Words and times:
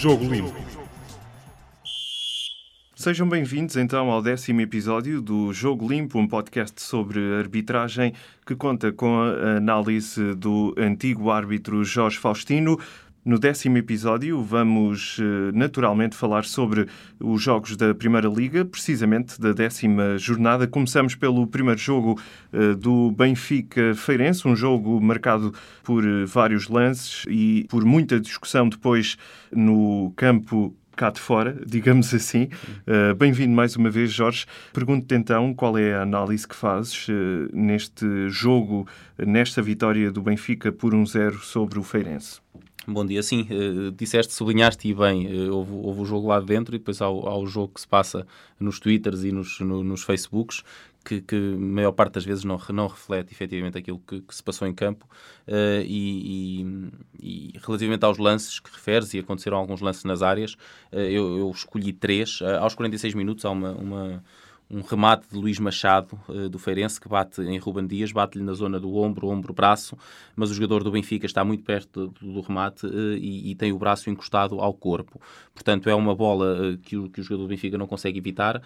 Jogo 0.00 0.24
Limpo. 0.24 0.54
Sejam 2.96 3.28
bem-vindos 3.28 3.76
então 3.76 4.10
ao 4.10 4.22
décimo 4.22 4.62
episódio 4.62 5.20
do 5.20 5.52
Jogo 5.52 5.86
Limpo, 5.86 6.18
um 6.18 6.26
podcast 6.26 6.80
sobre 6.80 7.20
arbitragem 7.34 8.14
que 8.46 8.56
conta 8.56 8.90
com 8.92 9.20
a 9.20 9.58
análise 9.58 10.34
do 10.36 10.74
antigo 10.78 11.30
árbitro 11.30 11.84
Jorge 11.84 12.16
Faustino. 12.16 12.80
No 13.22 13.38
décimo 13.38 13.76
episódio, 13.76 14.42
vamos 14.42 15.18
eh, 15.20 15.52
naturalmente 15.52 16.16
falar 16.16 16.46
sobre 16.46 16.86
os 17.20 17.42
jogos 17.42 17.76
da 17.76 17.94
Primeira 17.94 18.26
Liga, 18.26 18.64
precisamente 18.64 19.38
da 19.38 19.52
décima 19.52 20.16
jornada. 20.16 20.66
Começamos 20.66 21.14
pelo 21.14 21.46
primeiro 21.46 21.78
jogo 21.78 22.18
eh, 22.50 22.72
do 22.74 23.10
Benfica 23.10 23.94
Feirense, 23.94 24.48
um 24.48 24.56
jogo 24.56 24.98
marcado 25.02 25.52
por 25.82 26.02
eh, 26.02 26.24
vários 26.24 26.66
lances 26.68 27.26
e 27.28 27.66
por 27.68 27.84
muita 27.84 28.18
discussão 28.18 28.66
depois 28.66 29.18
no 29.52 30.14
campo 30.16 30.74
cá 30.96 31.10
de 31.10 31.20
fora, 31.20 31.60
digamos 31.66 32.14
assim. 32.14 32.48
Bem-vindo 33.18 33.54
mais 33.54 33.76
uma 33.76 33.90
vez, 33.90 34.12
Jorge. 34.12 34.46
Pergunto-te 34.72 35.14
então 35.14 35.52
qual 35.52 35.76
é 35.76 35.94
a 35.94 36.02
análise 36.02 36.48
que 36.48 36.56
fazes 36.56 37.06
neste 37.52 38.28
jogo, 38.28 38.86
nesta 39.18 39.62
vitória 39.62 40.10
do 40.10 40.22
Benfica 40.22 40.72
por 40.72 40.94
1-0 40.94 41.38
sobre 41.40 41.78
o 41.78 41.82
Feirense. 41.82 42.40
Bom 42.92 43.06
dia, 43.06 43.22
sim, 43.22 43.46
uh, 43.52 43.92
disseste, 43.92 44.32
sublinhaste 44.32 44.88
e 44.88 44.92
bem, 44.92 45.26
uh, 45.28 45.54
houve, 45.54 45.72
houve, 45.72 46.00
o 46.00 46.04
jogo 46.04 46.26
lá 46.26 46.40
dentro 46.40 46.74
e 46.74 46.78
depois 46.78 47.00
há, 47.00 47.04
há, 47.04 47.38
o 47.38 47.46
jogo 47.46 47.74
que 47.74 47.80
se 47.80 47.86
passa 47.86 48.26
nos 48.58 48.80
Twitters 48.80 49.22
e 49.22 49.30
nos, 49.30 49.60
no, 49.60 49.84
nos 49.84 50.02
Facebooks, 50.02 50.64
que, 51.04 51.20
que 51.20 51.36
a 51.36 51.56
maior 51.56 51.92
parte 51.92 52.14
das 52.14 52.24
vezes 52.24 52.42
não, 52.42 52.60
não 52.70 52.88
reflete 52.88 53.32
efetivamente 53.32 53.78
aquilo 53.78 54.00
que, 54.00 54.20
que 54.20 54.34
se 54.34 54.42
passou 54.42 54.66
em 54.66 54.74
campo. 54.74 55.06
Uh, 55.46 55.82
e, 55.84 56.62
e, 57.22 57.52
e, 57.54 57.58
relativamente 57.60 58.04
aos 58.04 58.18
lances 58.18 58.58
que 58.58 58.72
referes, 58.72 59.14
e 59.14 59.20
aconteceram 59.20 59.56
alguns 59.56 59.80
lances 59.80 60.02
nas 60.02 60.20
áreas, 60.20 60.56
eu, 60.90 61.38
eu, 61.38 61.50
escolhi 61.52 61.92
três. 61.92 62.40
aos 62.60 62.74
46 62.74 63.14
minutos 63.14 63.44
há 63.44 63.50
uma, 63.50 63.70
uma 63.70 64.24
um 64.70 64.82
remate 64.82 65.28
de 65.28 65.36
Luís 65.36 65.58
Machado, 65.58 66.18
uh, 66.28 66.48
do 66.48 66.58
Feirense, 66.58 67.00
que 67.00 67.08
bate 67.08 67.42
em 67.42 67.58
Ruben 67.58 67.86
Dias, 67.86 68.12
bate-lhe 68.12 68.44
na 68.44 68.52
zona 68.52 68.78
do 68.78 68.94
ombro, 68.94 69.26
ombro-braço, 69.26 69.98
mas 70.36 70.50
o 70.50 70.54
jogador 70.54 70.84
do 70.84 70.92
Benfica 70.92 71.26
está 71.26 71.44
muito 71.44 71.64
perto 71.64 72.06
do, 72.06 72.32
do 72.32 72.40
remate 72.40 72.86
uh, 72.86 73.16
e, 73.16 73.50
e, 73.50 73.54
tem 73.56 73.72
o 73.72 73.78
braço 73.78 74.08
encostado 74.08 74.60
ao 74.60 74.72
corpo. 74.72 75.20
Portanto, 75.52 75.90
é 75.90 75.94
uma 75.94 76.14
bola 76.14 76.70
uh, 76.74 76.78
que, 76.78 76.96
o, 76.96 77.10
que 77.10 77.20
o 77.20 77.24
jogador 77.24 77.42
do 77.42 77.48
Benfica 77.48 77.76
não 77.76 77.86
consegue 77.86 78.18
evitar. 78.18 78.62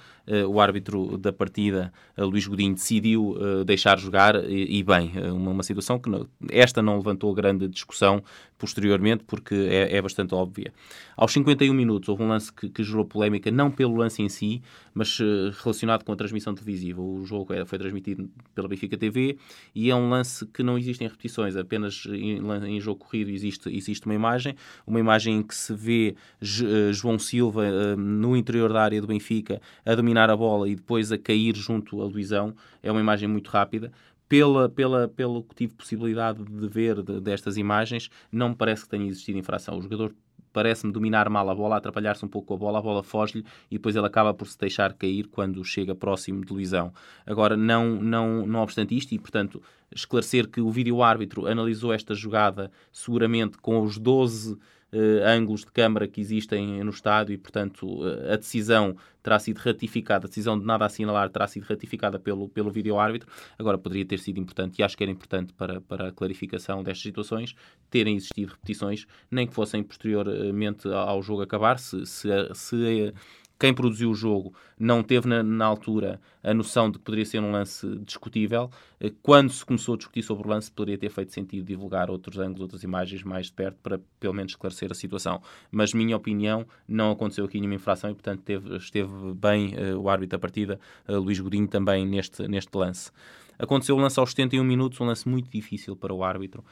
o 0.48 0.60
árbitro 0.60 1.16
da 1.16 1.32
partida, 1.32 1.92
Luís 2.18 2.46
Godinho, 2.46 2.74
decidiu 2.74 3.36
deixar 3.64 3.98
jogar 3.98 4.34
e, 4.44 4.78
e 4.78 4.82
bem, 4.82 5.12
uma, 5.32 5.52
uma, 5.52 5.62
situação 5.62 5.98
que 5.98 6.10
não, 6.10 6.26
esta 6.50 6.82
não 6.82 6.96
levantou 6.96 7.32
grande 7.34 7.68
discussão 7.68 8.22
posteriormente, 8.58 9.24
porque 9.24 9.54
é, 9.54 9.96
é, 9.96 10.02
bastante 10.02 10.34
óbvia. 10.34 10.72
Aos 11.16 11.32
51 11.32 11.72
minutos 11.72 12.08
houve 12.08 12.22
um 12.22 12.28
lance 12.28 12.52
que, 12.52 12.68
que 12.68 12.82
gerou 12.82 13.04
polémica, 13.04 13.50
não 13.50 13.70
pelo 13.70 13.96
lance 13.96 14.22
em 14.22 14.28
si, 14.28 14.62
mas 14.94 15.18
relacionado 15.62 15.93
com 16.02 16.12
a 16.12 16.16
transmissão 16.16 16.54
televisiva. 16.54 17.02
O 17.02 17.24
jogo 17.24 17.52
é, 17.52 17.64
foi 17.64 17.78
transmitido 17.78 18.28
pela 18.54 18.66
Benfica 18.66 18.96
TV 18.96 19.36
e 19.74 19.90
é 19.90 19.94
um 19.94 20.08
lance 20.08 20.46
que 20.46 20.62
não 20.62 20.78
existem 20.78 21.06
repetições, 21.06 21.54
apenas 21.54 22.06
em, 22.10 22.40
em 22.66 22.80
jogo 22.80 23.04
corrido 23.04 23.30
existe, 23.30 23.68
existe 23.68 24.06
uma 24.06 24.14
imagem, 24.14 24.56
uma 24.86 24.98
imagem 24.98 25.36
em 25.36 25.42
que 25.42 25.54
se 25.54 25.74
vê 25.74 26.16
eh, 26.40 26.92
João 26.92 27.18
Silva 27.18 27.62
uh, 27.62 27.96
no 27.96 28.36
interior 28.36 28.72
da 28.72 28.82
área 28.82 29.00
do 29.00 29.06
Benfica 29.06 29.60
a 29.84 29.94
dominar 29.94 30.30
a 30.30 30.36
bola 30.36 30.68
e 30.68 30.74
depois 30.74 31.12
a 31.12 31.18
cair 31.18 31.54
junto 31.54 32.00
a 32.00 32.04
Luizão. 32.06 32.54
É 32.82 32.90
uma 32.90 33.00
imagem 33.00 33.28
muito 33.28 33.48
rápida, 33.48 33.92
pela, 34.28 34.68
pela, 34.68 35.08
pelo 35.08 35.42
que 35.42 35.54
tive 35.54 35.74
possibilidade 35.74 36.42
de 36.42 36.68
ver 36.68 37.02
de, 37.02 37.20
destas 37.20 37.56
imagens, 37.56 38.10
não 38.32 38.50
me 38.50 38.56
parece 38.56 38.84
que 38.84 38.88
tenha 38.88 39.06
existido 39.06 39.38
infração. 39.38 39.78
O 39.78 39.82
jogador 39.82 40.14
parece-me 40.54 40.92
dominar 40.92 41.28
mal 41.28 41.50
a 41.50 41.54
bola, 41.54 41.76
atrapalhar-se 41.76 42.24
um 42.24 42.28
pouco 42.28 42.48
com 42.48 42.54
a 42.54 42.56
bola, 42.56 42.78
a 42.78 42.82
bola 42.82 43.02
foge-lhe 43.02 43.44
e 43.70 43.74
depois 43.74 43.96
ele 43.96 44.06
acaba 44.06 44.32
por 44.32 44.46
se 44.46 44.56
deixar 44.56 44.94
cair 44.94 45.26
quando 45.26 45.62
chega 45.64 45.94
próximo 45.94 46.44
de 46.44 46.52
Luizão. 46.52 46.94
Agora, 47.26 47.56
não, 47.56 48.00
não, 48.00 48.46
não 48.46 48.60
obstante 48.60 48.96
isto, 48.96 49.12
e 49.12 49.18
portanto 49.18 49.60
esclarecer 49.92 50.48
que 50.48 50.60
o 50.60 50.70
vídeo-árbitro 50.70 51.46
analisou 51.46 51.92
esta 51.92 52.14
jogada 52.14 52.70
seguramente 52.92 53.58
com 53.58 53.82
os 53.82 53.98
12 53.98 54.54
uh, 54.54 54.58
ângulos 55.24 55.60
de 55.60 55.72
câmara 55.72 56.06
que 56.06 56.20
existem 56.20 56.82
no 56.82 56.90
estádio 56.90 57.34
e, 57.34 57.38
portanto, 57.38 57.86
uh, 57.86 58.32
a 58.32 58.36
decisão 58.36 58.96
terá 59.22 59.38
sido 59.38 59.58
ratificada, 59.58 60.26
a 60.26 60.28
decisão 60.28 60.58
de 60.58 60.66
nada 60.66 60.84
assinalar 60.84 61.30
terá 61.30 61.46
sido 61.46 61.64
ratificada 61.64 62.18
pelo, 62.18 62.48
pelo 62.48 62.70
vídeo-árbitro. 62.70 63.28
Agora, 63.58 63.78
poderia 63.78 64.04
ter 64.04 64.18
sido 64.18 64.38
importante, 64.38 64.78
e 64.78 64.82
acho 64.82 64.96
que 64.96 65.02
era 65.02 65.10
importante 65.10 65.52
para, 65.54 65.80
para 65.80 66.08
a 66.08 66.12
clarificação 66.12 66.82
destas 66.82 67.02
situações, 67.02 67.54
terem 67.90 68.16
existido 68.16 68.52
repetições, 68.52 69.06
nem 69.30 69.46
que 69.46 69.54
fossem 69.54 69.82
posteriormente 69.82 70.86
ao 70.88 71.22
jogo 71.22 71.42
acabar, 71.42 71.78
se, 71.78 72.04
se, 72.04 72.28
se 72.52 73.14
quem 73.58 73.72
produziu 73.72 74.10
o 74.10 74.14
jogo 74.14 74.54
não 74.78 75.02
teve 75.02 75.28
na, 75.28 75.42
na, 75.42 75.64
altura 75.64 76.20
a 76.42 76.52
noção 76.52 76.90
de 76.90 76.98
que 76.98 77.04
poderia 77.04 77.24
ser 77.24 77.40
um 77.40 77.52
lance 77.52 77.86
discutível. 77.98 78.70
Eh, 79.00 79.12
quando 79.22 79.50
se 79.50 79.64
começou 79.64 79.94
a 79.94 79.96
discutir 79.96 80.22
sobre 80.22 80.46
o 80.46 80.50
lance, 80.50 80.70
poderia 80.70 80.98
ter 80.98 81.10
feito 81.10 81.32
sentido 81.32 81.64
divulgar 81.64 82.10
outros 82.10 82.38
ângulos, 82.38 82.60
outras 82.60 82.82
imagens 82.82 83.22
mais 83.22 83.46
de 83.46 83.52
perto 83.52 83.78
para 83.82 84.00
pelo 84.18 84.34
menos 84.34 84.52
esclarecer 84.52 84.90
a 84.90 84.94
situação. 84.94 85.40
Mas, 85.70 85.94
minha 85.94 86.16
opinião, 86.16 86.66
não 86.86 87.12
aconteceu 87.12 87.44
aqui 87.44 87.58
nenhuma 87.58 87.76
infração 87.76 88.10
e, 88.10 88.14
portanto, 88.14 88.42
teve, 88.42 88.76
esteve 88.76 89.12
bem 89.34 89.74
uh, 89.74 89.98
o 89.98 90.08
árbitro 90.08 90.36
da 90.36 90.40
partida, 90.40 90.80
uh, 91.08 91.18
Luís 91.18 91.38
Godinho, 91.38 91.68
também 91.68 92.04
neste, 92.06 92.46
neste 92.48 92.76
lance. 92.76 93.10
Aconteceu 93.58 93.96
o 93.96 93.98
lance 93.98 94.18
aos 94.18 94.30
71 94.30 94.64
minutos, 94.64 95.00
um 95.00 95.04
lance 95.04 95.28
muito 95.28 95.50
difícil 95.50 95.96
para 95.96 96.12
o 96.12 96.24
árbitro, 96.24 96.64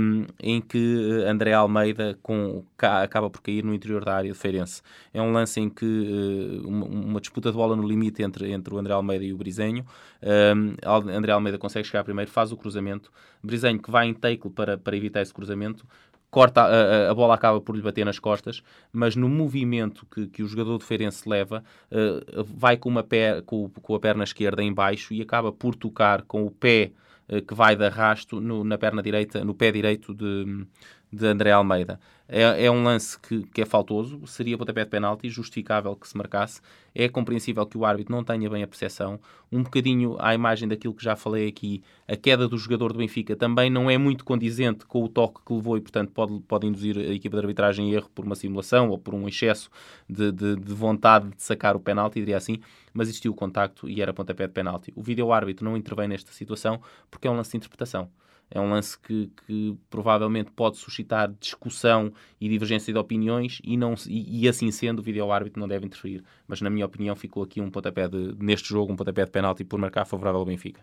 um, 0.00 0.26
em 0.40 0.60
que 0.60 1.22
eh, 1.24 1.28
André 1.28 1.52
Almeida 1.52 2.18
com, 2.22 2.64
acaba 2.78 3.28
por 3.28 3.40
cair 3.42 3.64
no 3.64 3.74
interior 3.74 4.04
da 4.04 4.14
área 4.14 4.32
de 4.32 4.38
Feirense. 4.38 4.82
É 5.12 5.20
um 5.20 5.32
lance 5.32 5.60
em 5.60 5.68
que 5.68 5.84
uh, 5.84 6.68
uma, 6.68 6.86
uma, 6.86 7.20
disputa 7.20 7.50
de 7.50 7.56
bola 7.56 7.74
no 7.74 7.86
limite 7.86 8.22
entre, 8.22 8.50
entre 8.52 8.74
o 8.74 8.78
André 8.78 8.92
Almeida 8.92 9.24
e 9.24 9.32
o 9.32 9.36
Brisenho. 9.36 9.84
Um, 10.22 10.76
André 11.10 11.32
Almeida 11.32 11.58
consegue 11.58 11.86
chegar 11.86 12.04
primeiro, 12.04 12.30
faz 12.30 12.52
o 12.52 12.56
cruzamento. 12.56 13.10
Brisenho 13.42 13.80
que 13.80 13.90
vai 13.90 14.06
em 14.06 14.14
take 14.14 14.48
para, 14.50 14.78
para 14.78 14.96
evitar 14.96 15.22
esse 15.22 15.34
cruzamento, 15.34 15.84
corta, 16.32 16.62
a, 16.62 17.10
a, 17.10 17.14
bola 17.14 17.34
acaba 17.34 17.60
por 17.60 17.76
lhe 17.76 17.82
bater 17.82 18.06
nas 18.06 18.18
costas, 18.18 18.62
mas 18.90 19.14
no 19.14 19.28
movimento 19.28 20.06
que, 20.06 20.26
que 20.26 20.42
o 20.42 20.48
jogador 20.48 20.78
de 20.78 20.84
Feirense 20.84 21.28
leva, 21.28 21.62
uh, 21.90 22.42
vai 22.42 22.78
com, 22.78 22.88
uma 22.88 23.04
pé, 23.04 23.42
com, 23.42 23.68
com, 23.68 23.94
a 23.94 24.00
perna 24.00 24.24
esquerda 24.24 24.62
em 24.62 24.72
baixo 24.72 25.12
e 25.12 25.20
acaba 25.20 25.52
por 25.52 25.74
tocar 25.74 26.22
com 26.22 26.46
o 26.46 26.50
pé 26.50 26.92
uh, 27.28 27.42
que 27.42 27.54
vai 27.54 27.76
de 27.76 27.84
arrasto 27.84 28.40
no, 28.40 28.64
na 28.64 28.78
perna 28.78 29.02
direita, 29.02 29.44
no 29.44 29.54
pé 29.54 29.70
direito 29.70 30.14
de, 30.14 30.66
de 31.12 31.26
André 31.26 31.52
Almeida. 31.52 32.00
É, 32.34 32.64
é 32.64 32.70
um 32.70 32.82
lance 32.82 33.18
que, 33.20 33.42
que, 33.48 33.60
é 33.60 33.66
faltoso, 33.66 34.26
seria 34.26 34.56
pontapé 34.56 34.84
de 34.84 34.90
penalti, 34.90 35.28
justificável 35.28 35.94
que 35.94 36.08
se 36.08 36.16
marcasse. 36.16 36.62
É 36.94 37.06
compreensível 37.06 37.66
que 37.66 37.76
o 37.76 37.84
árbitro 37.84 38.10
não 38.10 38.24
tenha 38.24 38.48
bem 38.48 38.62
a 38.62 38.66
percepção. 38.66 39.20
Um 39.50 39.62
bocadinho 39.62 40.16
à 40.18 40.34
imagem 40.34 40.66
daquilo 40.66 40.94
que 40.94 41.04
já 41.04 41.14
falei 41.14 41.46
aqui, 41.46 41.82
a 42.08 42.16
queda 42.16 42.48
do 42.48 42.56
jogador 42.56 42.90
do 42.90 42.98
Benfica 42.98 43.36
também 43.36 43.68
não 43.68 43.90
é 43.90 43.98
muito 43.98 44.24
condizente 44.24 44.86
com 44.86 45.04
o 45.04 45.08
toque 45.10 45.42
que 45.44 45.52
levou 45.52 45.76
e, 45.76 45.82
portanto, 45.82 46.10
pode, 46.10 46.40
pode 46.48 46.66
induzir 46.66 46.96
a 46.96 47.12
equipa 47.12 47.36
de 47.36 47.42
arbitragem 47.42 47.90
em 47.90 47.92
erro 47.92 48.08
por 48.14 48.24
uma 48.24 48.34
simulação 48.34 48.88
ou 48.88 48.96
por 48.96 49.12
um 49.12 49.28
excesso 49.28 49.68
de, 50.08 50.32
de, 50.32 50.56
de 50.56 50.72
vontade 50.72 51.28
de 51.28 51.42
sacar 51.42 51.76
o 51.76 51.80
penalti, 51.80 52.18
diria 52.18 52.38
assim. 52.38 52.60
Mas 52.94 53.08
existiu 53.08 53.32
o 53.32 53.34
contacto 53.34 53.86
e 53.86 54.00
era 54.00 54.14
pontapé 54.14 54.46
de 54.46 54.54
penalti. 54.54 54.90
O 54.96 55.02
vídeo-árbitro 55.02 55.66
não 55.66 55.76
intervém 55.76 56.08
nesta 56.08 56.32
situação 56.32 56.80
porque 57.10 57.28
é 57.28 57.30
um 57.30 57.36
lance 57.36 57.50
de 57.50 57.58
interpretação. 57.58 58.08
É 58.54 58.60
um 58.60 58.70
lance 58.70 58.98
que, 58.98 59.30
que, 59.46 59.74
provavelmente 59.88 60.50
pode 60.50 60.76
suscitar 60.76 61.32
discussão 61.40 62.12
e 62.38 62.48
divergência 62.48 62.92
de 62.92 62.98
opiniões 62.98 63.60
e, 63.64 63.76
não, 63.76 63.94
e, 64.06 64.44
e 64.44 64.48
assim 64.48 64.70
sendo 64.70 64.98
o 64.98 65.02
vídeo-árbitro 65.02 65.58
não 65.58 65.66
deve 65.66 65.86
interferir. 65.86 66.22
Mas 66.46 66.60
na 66.60 66.68
minha 66.68 66.84
opinião 66.84 67.16
ficou 67.16 67.42
aqui 67.42 67.60
um 67.60 67.70
pontapé 67.70 68.06
de, 68.06 68.34
neste 68.38 68.68
jogo, 68.68 68.92
um 68.92 68.96
pontapé 68.96 69.24
de 69.24 69.30
penalti 69.30 69.64
por 69.64 69.78
marcar 69.78 70.04
favorável 70.04 70.40
ao 70.40 70.46
Benfica. 70.46 70.82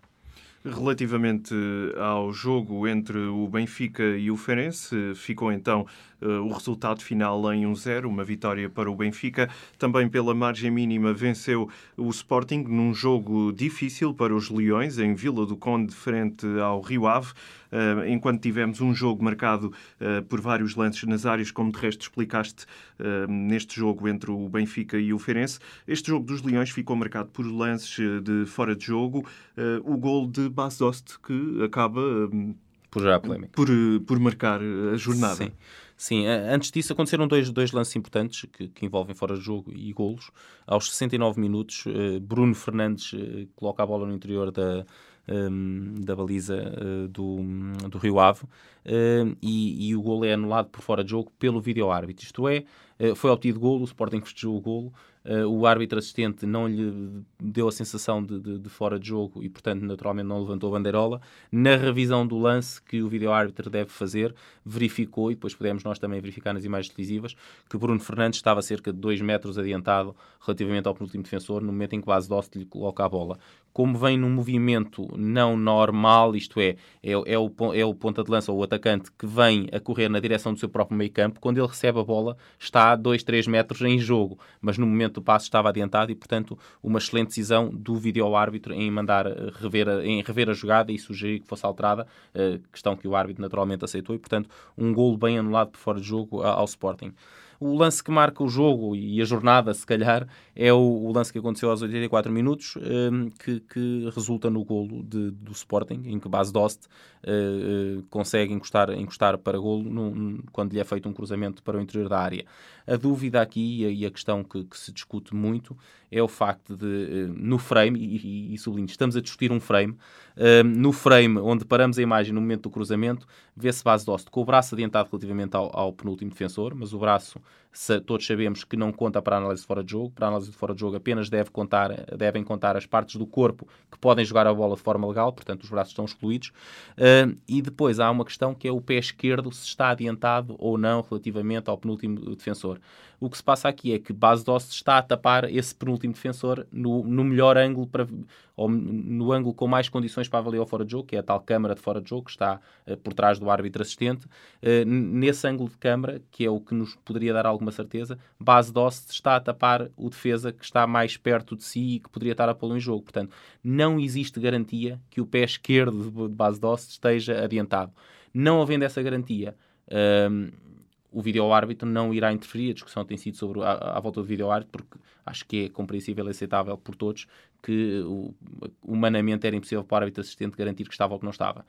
Relativamente 0.65 1.55
ao 1.97 2.33
jogo 2.33 2.85
entre 2.85 3.17
o 3.17 3.47
Benfica 3.47 4.03
e 4.03 4.29
o 4.29 4.35
Ferenc, 4.35 4.75
ficou 5.15 5.53
então 5.53 5.85
uh, 6.21 6.27
o 6.43 6.51
resultado 6.51 7.01
final 7.01 7.53
em 7.53 7.63
1-0, 7.63 8.05
uma 8.05 8.25
vitória 8.25 8.69
para 8.69 8.91
o 8.91 8.95
Benfica. 8.95 9.49
Também 9.77 10.09
pela 10.09 10.35
margem 10.35 10.69
mínima 10.69 11.13
venceu 11.13 11.69
o 11.95 12.09
Sporting 12.09 12.65
num 12.67 12.93
jogo 12.93 13.53
difícil 13.53 14.13
para 14.13 14.35
os 14.35 14.49
Leões, 14.49 14.99
em 14.99 15.15
Vila 15.15 15.45
do 15.45 15.55
Conde, 15.55 15.95
frente 15.95 16.45
ao 16.59 16.81
Rio 16.81 17.07
Ave. 17.07 17.31
Uh, 17.71 18.07
enquanto 18.07 18.41
tivemos 18.41 18.81
um 18.81 18.93
jogo 18.93 19.23
marcado 19.23 19.67
uh, 19.67 20.23
por 20.23 20.41
vários 20.41 20.75
lances 20.75 21.03
nas 21.03 21.25
áreas, 21.25 21.51
como 21.51 21.71
de 21.71 21.77
resto 21.77 22.01
explicaste 22.01 22.65
neste 23.29 23.77
jogo 23.77 24.09
entre 24.09 24.29
o 24.29 24.49
Benfica 24.49 24.97
e 24.97 25.13
o 25.13 25.19
Ferenc. 25.19 25.57
Este 25.87 26.09
jogo 26.09 26.25
dos 26.25 26.41
Leões 26.41 26.69
ficou 26.69 26.95
marcado 26.95 27.29
por 27.29 27.45
lances 27.45 27.97
de 28.21 28.45
fora 28.45 28.75
de 28.75 28.85
jogo. 28.85 29.25
o 29.85 29.95
gol 29.95 30.27
de 30.27 30.49
Basost, 30.49 31.17
que 31.19 31.63
acaba 31.63 32.01
por, 32.91 33.01
gerar 33.01 33.21
polémica. 33.21 33.53
Por, 33.53 33.69
por 34.05 34.19
marcar 34.19 34.59
a 34.61 34.97
jornada. 34.97 35.45
Sim. 35.45 35.51
Sim, 35.95 36.25
antes 36.27 36.71
disso 36.71 36.91
aconteceram 36.93 37.27
dois, 37.27 37.49
dois 37.51 37.71
lances 37.71 37.95
importantes 37.95 38.45
que, 38.51 38.67
que 38.67 38.85
envolvem 38.85 39.15
fora 39.15 39.35
de 39.35 39.41
jogo 39.41 39.71
e 39.73 39.91
golos. 39.93 40.29
Aos 40.67 40.89
69 40.91 41.39
minutos, 41.39 41.85
Bruno 42.21 42.55
Fernandes 42.55 43.11
coloca 43.55 43.83
a 43.83 43.85
bola 43.85 44.07
no 44.07 44.13
interior 44.13 44.51
da, 44.51 44.85
um, 45.29 45.95
da 45.99 46.15
baliza 46.15 46.55
uh, 46.55 47.07
do, 47.07 47.37
do 47.89 47.97
Rio 47.97 48.19
Ave 48.19 48.43
uh, 48.43 49.37
e, 49.41 49.89
e, 49.89 49.95
o 49.95 50.01
golo 50.01 50.25
é 50.25 50.33
anulado 50.33 50.69
por 50.69 50.81
fora 50.81 51.03
de 51.03 51.11
jogo 51.11 51.31
pelo 51.37 51.61
vídeo-árbitro. 51.61 52.25
Isto 52.25 52.47
é, 52.47 52.63
uh, 52.99 53.15
foi 53.15 53.29
obtido 53.29 53.59
golo, 53.59 53.81
o 53.81 53.85
Sporting 53.85 54.21
festejou 54.21 54.57
o 54.57 54.61
golo, 54.61 54.93
Uh, 55.29 55.45
o 55.45 55.67
árbitro 55.67 55.99
assistente 55.99 56.43
não 56.43 56.67
lhe 56.67 57.23
deu 57.39 57.67
a 57.67 57.71
sensação 57.71 58.23
de, 58.23 58.39
de, 58.39 58.57
de, 58.57 58.67
fora 58.67 58.99
de 58.99 59.07
jogo 59.07 59.43
e, 59.43 59.49
portanto, 59.49 59.83
naturalmente 59.83 60.25
não 60.25 60.39
levantou 60.39 60.69
a 60.69 60.79
bandeirola. 60.79 61.21
Na 61.51 61.75
revisão 61.75 62.25
do 62.25 62.39
lance 62.39 62.81
que 62.81 63.03
o 63.03 63.07
vídeo-árbitro 63.07 63.69
deve 63.69 63.91
fazer, 63.91 64.33
verificou, 64.65 65.29
e 65.29 65.35
depois 65.35 65.53
podemos 65.53 65.83
nós 65.83 65.99
também 65.99 66.19
verificar 66.19 66.51
nas 66.51 66.65
imagens 66.65 66.91
televisivas, 66.91 67.35
que 67.69 67.77
Bruno 67.77 67.99
Fernandes 67.99 68.39
estava 68.39 68.59
cerca 68.63 68.91
de 68.91 68.97
2 68.97 69.21
metros 69.21 69.59
adiantado 69.59 70.15
relativamente 70.41 70.87
ao 70.87 70.95
penúltimo 70.95 71.21
defensor 71.21 71.61
no 71.61 71.71
momento 71.71 71.93
em 71.93 72.01
que 72.01 72.07
Base 72.07 72.27
Dost 72.27 72.57
lhe 72.57 72.65
coloca 72.65 73.05
a 73.05 73.09
bola 73.09 73.37
como 73.71 73.97
vem 73.97 74.17
num 74.17 74.29
movimento 74.29 75.07
não 75.17 75.55
normal, 75.55 76.35
isto 76.35 76.59
é, 76.59 76.75
é, 77.03 77.11
é, 77.11 77.37
o, 77.37 77.51
é 77.73 77.85
o 77.85 77.93
ponta 77.93 78.23
de 78.23 78.31
lança 78.31 78.51
ou 78.51 78.59
o 78.59 78.63
atacante 78.63 79.11
que 79.11 79.27
vem 79.27 79.67
a 79.71 79.79
correr 79.79 80.09
na 80.09 80.19
direção 80.19 80.53
do 80.53 80.59
seu 80.59 80.69
próprio 80.69 80.97
meio 80.97 81.11
campo, 81.11 81.39
quando 81.39 81.57
ele 81.57 81.67
recebe 81.67 81.99
a 81.99 82.03
bola 82.03 82.37
está 82.59 82.91
a 82.91 82.95
2, 82.95 83.23
3 83.23 83.47
metros 83.47 83.81
em 83.81 83.97
jogo, 83.97 84.39
mas 84.59 84.77
no 84.77 84.85
momento 84.85 85.18
do 85.19 85.23
passo 85.23 85.45
estava 85.45 85.69
adiantado 85.69 86.11
e, 86.11 86.15
portanto, 86.15 86.57
uma 86.81 86.97
excelente 86.97 87.27
decisão 87.27 87.69
do 87.69 87.95
vídeo-árbitro 87.95 88.73
em 88.73 88.89
mandar 88.89 89.27
eh, 89.27 89.51
rever 89.59 89.87
em 90.03 90.21
rever 90.21 90.49
a 90.49 90.53
jogada 90.53 90.91
e 90.91 90.97
sugerir 90.97 91.39
que 91.39 91.47
fosse 91.47 91.65
alterada, 91.65 92.07
uh, 92.33 92.59
questão 92.71 92.95
que 92.95 93.07
o 93.07 93.15
árbitro 93.15 93.41
naturalmente 93.41 93.83
aceitou 93.83 94.15
e, 94.15 94.19
portanto, 94.19 94.49
um 94.77 94.93
golo 94.93 95.17
bem 95.17 95.37
anulado 95.37 95.71
por 95.71 95.79
fora 95.79 95.99
de 95.99 96.07
jogo 96.07 96.41
ao 96.41 96.65
Sporting. 96.65 97.13
O 97.59 97.75
lance 97.75 98.01
que 98.01 98.09
marca 98.09 98.41
o 98.41 98.47
jogo 98.47 98.95
e 98.95 99.21
a 99.21 99.25
jornada, 99.25 99.73
se 99.73 99.85
calhar, 99.85 100.25
é 100.55 100.71
o, 100.71 100.77
o 100.77 101.11
lance 101.11 101.31
que 101.31 101.39
aconteceu 101.39 101.69
aos 101.69 101.81
84 101.81 102.31
minutos, 102.31 102.77
um, 102.77 103.29
que, 103.29 103.59
que, 103.59 104.09
resulta 104.15 104.49
no 104.49 104.63
golo 104.63 105.03
de, 105.03 105.31
do 105.31 105.51
Sporting, 105.51 106.03
em 106.05 106.19
que 106.19 106.29
Bas 106.29 106.51
Dost 106.53 106.87
uh, 106.87 108.01
consegue 108.09 108.53
encostar, 108.53 108.91
encostar 108.91 109.37
para 109.37 109.57
golo 109.57 109.83
no, 109.83 110.41
quando 110.53 110.71
lhe 110.71 110.79
é 110.79 110.83
feito 110.85 111.09
um 111.09 111.13
cruzamento 111.13 111.61
para 111.61 111.77
o 111.77 111.81
interior 111.81 112.07
da 112.07 112.19
área. 112.19 112.45
A 112.87 112.95
dúvida 112.95 113.41
aqui 113.41 113.83
e 113.83 114.05
a, 114.05 114.07
a 114.07 114.11
questão 114.11 114.41
que, 114.41 114.63
que, 114.63 114.77
se 114.77 114.93
discute 114.93 115.35
muito 115.35 115.75
é 116.11 116.21
o 116.21 116.27
facto 116.27 116.75
de, 116.75 116.85
uh, 116.85 117.33
no 117.35 117.57
frame, 117.57 117.99
e, 117.99 118.17
e, 118.17 118.53
e 118.53 118.57
sublinho, 118.57 118.87
estamos 118.87 119.15
a 119.15 119.21
discutir 119.21 119.51
um 119.51 119.59
frame, 119.59 119.97
no 120.63 120.93
frame 120.93 121.37
onde 121.39 121.65
paramos 121.65 121.99
a 121.99 122.01
imagem 122.01 122.33
no 122.33 122.39
momento 122.39 122.61
do 122.61 122.69
cruzamento, 122.69 123.27
vê-se 123.55 123.83
Bas 123.83 124.05
Dost 124.05 124.29
com 124.29 124.41
o 124.41 124.45
braço 124.45 124.73
adiantado 124.73 125.09
relativamente 125.11 125.53
ao, 125.53 125.69
ao 125.77 125.91
penúltimo 125.91 126.31
defensor, 126.31 126.73
mas 126.73 126.93
o 126.93 126.99
braço 126.99 127.41
todos 128.05 128.25
sabemos 128.25 128.63
que 128.63 128.75
não 128.75 128.91
conta 128.91 129.21
para 129.21 129.35
a 129.35 129.39
análise 129.39 129.61
de 129.61 129.67
fora 129.67 129.83
de 129.83 129.91
jogo. 129.91 130.11
Para 130.11 130.27
a 130.27 130.29
análise 130.29 130.51
de 130.51 130.57
fora 130.57 130.73
de 130.73 130.79
jogo 130.79 130.95
apenas 130.95 131.29
deve 131.29 131.51
contar, 131.51 131.89
devem 132.17 132.43
contar 132.43 132.75
as 132.75 132.85
partes 132.85 133.15
do 133.15 133.27
corpo 133.27 133.67
que 133.91 133.97
podem 133.97 134.25
jogar 134.25 134.47
a 134.47 134.53
bola 134.53 134.75
de 134.75 134.81
forma 134.81 135.07
legal, 135.07 135.31
portanto 135.31 135.63
os 135.63 135.69
braços 135.69 135.91
estão 135.91 136.05
excluídos. 136.05 136.49
Uh, 136.97 137.37
e 137.47 137.61
depois 137.61 137.99
há 137.99 138.09
uma 138.09 138.25
questão 138.25 138.55
que 138.55 138.67
é 138.67 138.71
o 138.71 138.81
pé 138.81 138.95
esquerdo 138.95 139.51
se 139.51 139.65
está 139.65 139.89
adiantado 139.89 140.55
ou 140.57 140.77
não 140.77 141.05
relativamente 141.07 141.69
ao 141.69 141.77
penúltimo 141.77 142.35
defensor. 142.35 142.79
O 143.19 143.29
que 143.29 143.35
se 143.35 143.43
passa 143.43 143.67
aqui 143.67 143.93
é 143.93 143.99
que 143.99 144.13
Base 144.13 144.45
Dost 144.45 144.71
está 144.71 144.97
a 144.97 145.01
tapar 145.01 145.43
esse 145.53 145.75
penúltimo 145.75 146.13
defensor 146.13 146.65
no, 146.71 147.03
no 147.03 147.23
melhor 147.25 147.57
ângulo, 147.57 147.85
para, 147.85 148.07
ou 148.55 148.69
no 148.69 149.33
ângulo 149.33 149.53
com 149.53 149.67
mais 149.67 149.89
condições 149.89 150.29
para 150.29 150.39
avaliar 150.39 150.63
o 150.63 150.65
fora 150.65 150.85
de 150.85 150.91
jogo, 150.91 151.05
que 151.05 151.17
é 151.17 151.19
a 151.19 151.23
tal 151.23 151.41
câmara 151.41 151.75
de 151.75 151.81
fora 151.81 152.01
de 152.01 152.09
jogo 152.09 152.25
que 152.25 152.31
está 152.31 152.61
uh, 152.87 152.95
por 152.97 153.13
trás 153.13 153.37
do 153.37 153.49
árbitro 153.49 153.81
assistente. 153.81 154.25
Uh, 154.63 154.85
nesse 154.85 155.45
ângulo 155.45 155.69
de 155.69 155.77
câmara, 155.77 156.21
que 156.31 156.45
é 156.45 156.49
o 156.49 156.61
que 156.61 156.73
nos 156.73 156.95
poderia 156.95 157.33
dar 157.33 157.45
alguma 157.59 157.71
certeza, 157.71 158.17
Base 158.39 158.71
Dost 158.71 159.11
está 159.11 159.35
a 159.35 159.39
tapar 159.39 159.89
o 159.95 160.09
defesa 160.09 160.51
que 160.51 160.63
está 160.63 160.87
mais 160.87 161.17
perto 161.17 161.55
de 161.55 161.63
si 161.63 161.95
e 161.95 161.99
que 161.99 162.09
poderia 162.09 162.31
estar 162.31 162.49
a 162.49 162.55
pô-lo 162.55 162.75
em 162.75 162.79
jogo. 162.79 163.03
Portanto, 163.03 163.35
não 163.63 163.99
existe 163.99 164.39
garantia 164.39 164.99
que 165.09 165.21
o 165.21 165.25
pé 165.25 165.43
esquerdo 165.43 166.27
de 166.29 166.33
Base 166.33 166.59
Dost 166.59 166.91
esteja 166.91 167.43
adiantado. 167.43 167.91
Não 168.33 168.61
havendo 168.61 168.85
essa 168.85 169.01
garantia, 169.01 169.55
um, 170.31 170.49
o 171.11 171.21
vídeo-árbitro 171.21 171.87
não 171.87 172.13
irá 172.13 172.31
interferir. 172.31 172.71
A 172.71 172.73
discussão 172.73 173.03
tem 173.03 173.17
sido 173.17 173.37
sobre 173.37 173.61
a, 173.61 173.71
a 173.71 173.99
volta 173.99 174.21
do 174.21 174.27
vídeo-árbitro, 174.27 174.83
porque 174.83 175.03
acho 175.25 175.45
que 175.45 175.65
é 175.65 175.69
compreensível 175.69 176.25
e 176.27 176.29
aceitável 176.29 176.77
por 176.77 176.95
todos 176.95 177.27
que 177.61 178.01
o, 178.05 178.33
humanamente 178.83 179.45
era 179.45 179.55
impossível 179.55 179.83
para 179.83 179.95
o 179.95 179.97
árbitro 179.99 180.21
assistente 180.21 180.55
garantir 180.55 180.85
que 180.85 180.93
estava 180.93 181.13
ou 181.13 181.19
que 181.19 181.25
não 181.25 181.31
estava. 181.31 181.65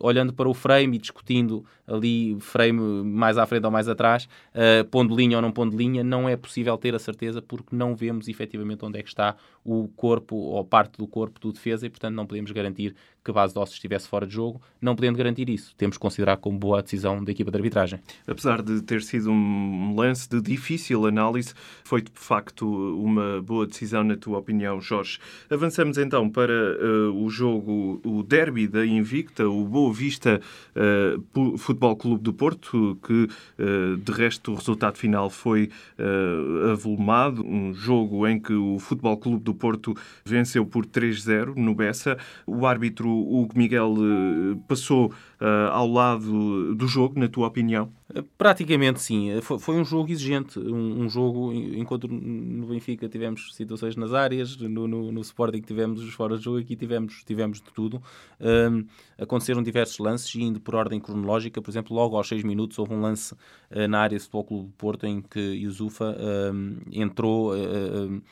Olhando 0.00 0.32
para 0.32 0.48
o 0.48 0.54
frame 0.54 0.96
e 0.96 1.00
discutindo 1.00 1.64
ali 1.86 2.36
frame 2.38 2.80
mais 3.02 3.36
à 3.36 3.46
frente 3.46 3.64
ou 3.64 3.70
mais 3.70 3.88
atrás, 3.88 4.28
uh, 4.54 4.84
pondo 4.90 5.16
linha 5.16 5.38
ou 5.38 5.42
não 5.42 5.50
pondo 5.50 5.76
linha, 5.76 6.04
não 6.04 6.28
é 6.28 6.36
possível 6.36 6.76
ter 6.78 6.94
a 6.94 6.98
certeza 6.98 7.42
porque 7.42 7.74
não 7.74 7.96
vemos 7.96 8.28
efetivamente 8.28 8.84
onde 8.84 8.98
é 8.98 9.02
que 9.02 9.08
está 9.08 9.36
o 9.64 9.88
corpo 9.96 10.36
ou 10.36 10.64
parte 10.64 10.98
do 10.98 11.06
corpo 11.06 11.40
do 11.40 11.52
defesa 11.52 11.86
e, 11.86 11.90
portanto, 11.90 12.14
não 12.14 12.26
podemos 12.26 12.50
garantir 12.50 12.94
que 13.24 13.32
base 13.32 13.54
de 13.54 13.58
ossos 13.58 13.76
estivesse 13.76 14.08
fora 14.08 14.26
de 14.26 14.34
jogo. 14.34 14.60
Não 14.80 14.96
podendo 14.96 15.16
garantir 15.16 15.48
isso, 15.48 15.74
temos 15.76 15.96
que 15.96 16.00
considerar 16.00 16.36
como 16.38 16.58
boa 16.58 16.80
a 16.80 16.82
decisão 16.82 17.22
da 17.22 17.30
equipa 17.30 17.50
de 17.50 17.56
arbitragem. 17.56 18.00
Apesar 18.26 18.62
de 18.62 18.82
ter 18.82 19.02
sido 19.02 19.30
um 19.30 19.94
lance 19.94 20.28
de 20.28 20.40
difícil 20.40 21.06
análise, 21.06 21.54
foi 21.84 22.02
de 22.02 22.10
facto 22.14 22.66
uma 22.66 23.40
boa 23.40 23.66
decisão, 23.66 24.02
na 24.02 24.16
tua 24.16 24.38
opinião, 24.38 24.80
Jorge. 24.80 25.18
Avançamos 25.48 25.98
então 25.98 26.28
para 26.28 26.52
uh, 26.52 27.24
o 27.24 27.30
jogo, 27.30 28.00
o 28.04 28.22
derby 28.22 28.66
da 28.66 28.84
Invicta, 28.84 29.48
o 29.48 29.64
Boa 29.64 29.92
Vista 29.92 30.40
uh, 30.74 31.58
Futebol 31.58 31.94
Clube 31.94 32.22
do 32.22 32.32
Porto, 32.32 32.98
que 33.06 33.28
uh, 33.58 33.96
de 33.96 34.12
resto 34.12 34.52
o 34.52 34.54
resultado 34.56 34.98
final 34.98 35.30
foi 35.30 35.70
avolumado, 36.72 37.46
um 37.46 37.72
jogo 37.72 38.26
em 38.26 38.40
que 38.40 38.52
o 38.52 38.78
Futebol 38.78 39.16
Clube 39.16 39.44
do 39.44 39.51
Porto 39.54 39.94
venceu 40.24 40.64
por 40.66 40.86
3-0 40.86 41.54
no 41.56 41.74
Bessa. 41.74 42.16
O 42.46 42.66
árbitro 42.66 43.08
Hugo 43.08 43.56
Miguel 43.56 43.94
passou 44.68 45.12
ao 45.70 45.88
lado 45.88 46.74
do 46.74 46.86
jogo, 46.86 47.18
na 47.18 47.28
tua 47.28 47.48
opinião? 47.48 47.90
Praticamente 48.36 49.00
sim. 49.00 49.40
Foi, 49.40 49.74
um 49.74 49.84
jogo 49.84 50.10
exigente. 50.10 50.58
Um, 50.58 51.02
um, 51.02 51.08
jogo, 51.08 51.52
enquanto 51.52 52.06
no 52.06 52.66
Benfica 52.66 53.08
tivemos 53.08 53.54
situações 53.54 53.96
nas 53.96 54.12
áreas, 54.12 54.56
no, 54.56 54.86
no, 54.86 55.10
no 55.10 55.20
Sporting 55.22 55.62
tivemos 55.62 56.02
os 56.02 56.12
fora 56.12 56.36
de 56.36 56.44
jogo, 56.44 56.58
aqui 56.58 56.76
tivemos, 56.76 57.24
tivemos 57.24 57.58
de 57.58 57.72
tudo. 57.72 58.02
Um, 58.38 58.84
aconteceram 59.16 59.62
diversos 59.62 59.98
lances, 59.98 60.34
indo 60.34 60.60
por 60.60 60.74
ordem 60.74 61.00
cronológica. 61.00 61.62
Por 61.62 61.70
exemplo, 61.70 61.96
logo 61.96 62.16
aos 62.16 62.28
6 62.28 62.44
minutos 62.44 62.78
houve 62.78 62.92
um 62.92 63.00
lance 63.00 63.32
uh, 63.34 63.88
na 63.88 64.00
área 64.00 64.18
do 64.18 64.20
Futebol 64.20 64.44
Clube 64.44 64.66
do 64.66 64.74
Porto 64.74 65.06
em 65.06 65.22
que 65.22 65.40
Yusufa 65.40 66.14
um, 66.52 66.80
entrou 66.92 67.54
uh, 67.54 68.22